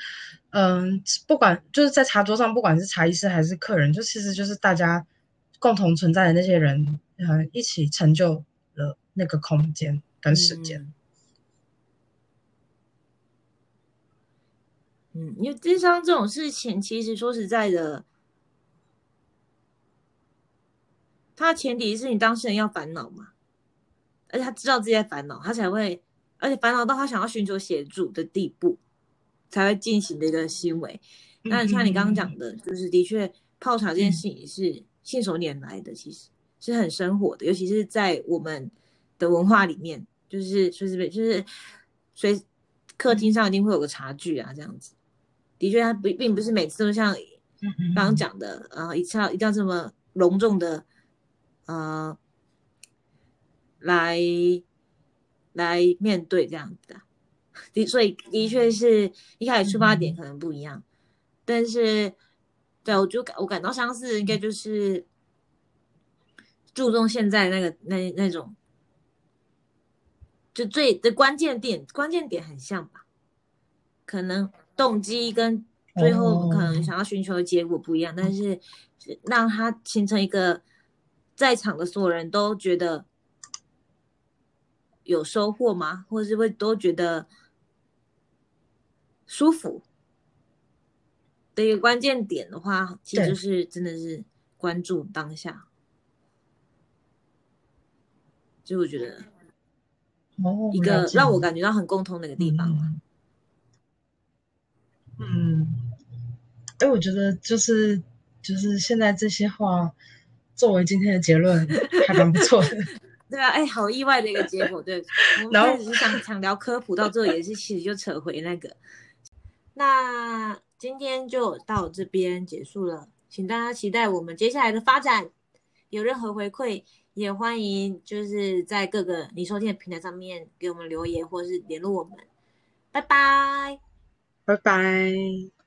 [0.52, 5.06] 嗯，不管就是在茶桌上，不管是茶艺师还是客人，就其实就是大家
[5.60, 8.44] 共同存在的那些人，嗯，一起成就
[8.76, 10.02] 了那个空间。
[10.22, 10.92] 跟时间，
[15.14, 18.04] 嗯，因为智商这种事情，其实说实在的，
[21.38, 23.30] 他前提是你当事人要烦恼嘛，
[24.28, 26.04] 而且他知道自己在烦恼，他才会，
[26.38, 28.78] 而且烦恼到他想要寻求协助的地步，
[29.50, 31.00] 才会进行的一个行为。
[31.44, 36.30] 那像你刚刚讲的，就是的确泡茶这件事情是信手拈来的，其实
[36.60, 38.70] 是很生活的，尤其是在我们
[39.18, 40.06] 的文化里面。
[40.30, 41.44] 就是就是不就是
[42.14, 42.40] 随
[42.96, 44.94] 客厅上一定会有个茶具啊，这样子。
[45.58, 47.16] 的确，它不并不是每次都像
[47.96, 50.86] 刚刚讲的，呃，一定要一定要这么隆重的，
[51.66, 52.16] 呃，
[53.80, 54.20] 来
[55.54, 57.02] 来面对这样子的。
[57.74, 60.84] 的，所以的确是一开始出发点可能不一样，
[61.46, 62.14] 但是
[62.84, 65.06] 对我就感我感到相似，应该就是
[66.74, 68.56] 注重现在那个那那种。
[70.52, 73.06] 就最的关键点，关键点很像吧？
[74.06, 75.64] 可能动机跟
[75.96, 78.60] 最后可能想要寻求的结果不一样，但是
[79.24, 80.62] 让他形成一个
[81.34, 83.06] 在场的所有人都觉得
[85.04, 86.06] 有收获吗？
[86.10, 87.28] 或者是会都觉得
[89.30, 89.84] 舒服
[91.54, 94.24] 的一个关键点的话，其实就是真的是
[94.58, 95.68] 关注当下。
[98.64, 99.24] 就我觉得。
[100.74, 103.02] 一个让我感觉到很共通的一个地方。
[105.18, 105.68] 嗯，
[106.78, 108.02] 哎，我觉得就是
[108.42, 109.94] 就是现在这些话
[110.56, 111.68] 作为今天的结论
[112.08, 112.70] 还蛮不错的。
[113.30, 114.82] 对啊，哎，好意外的一个结果。
[114.82, 115.04] 对，
[115.52, 118.74] 然后只是想想聊科普，到最后也是其实就扯回那个。
[119.80, 125.30] 那今天就到这边结束了，请大家期待我们接下来的发展。
[125.90, 126.84] 有任何回馈？
[127.14, 132.18] 也欢迎，就是在各个你收听的平台上面给我们留言，或是联络我们。
[132.92, 133.80] 拜拜，
[134.44, 135.59] 拜拜。